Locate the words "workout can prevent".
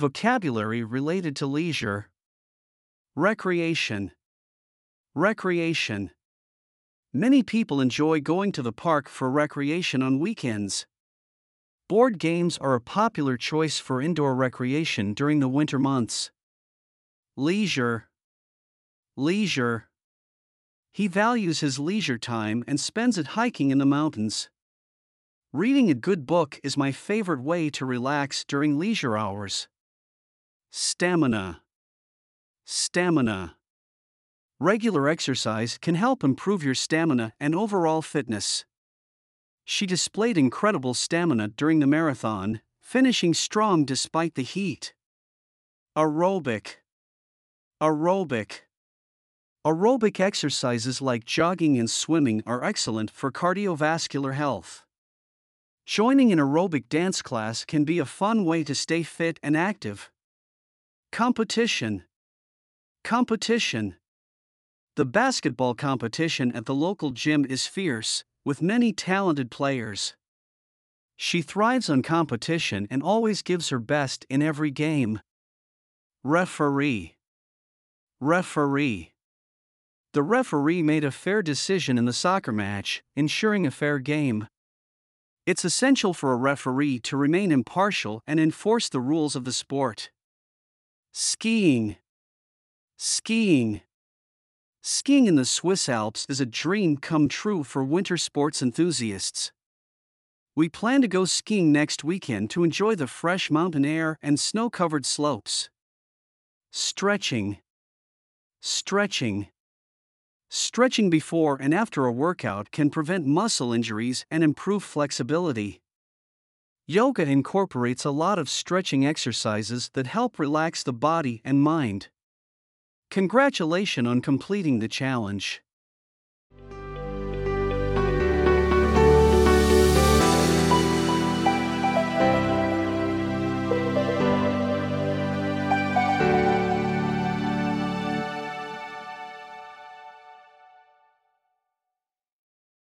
112.12-113.26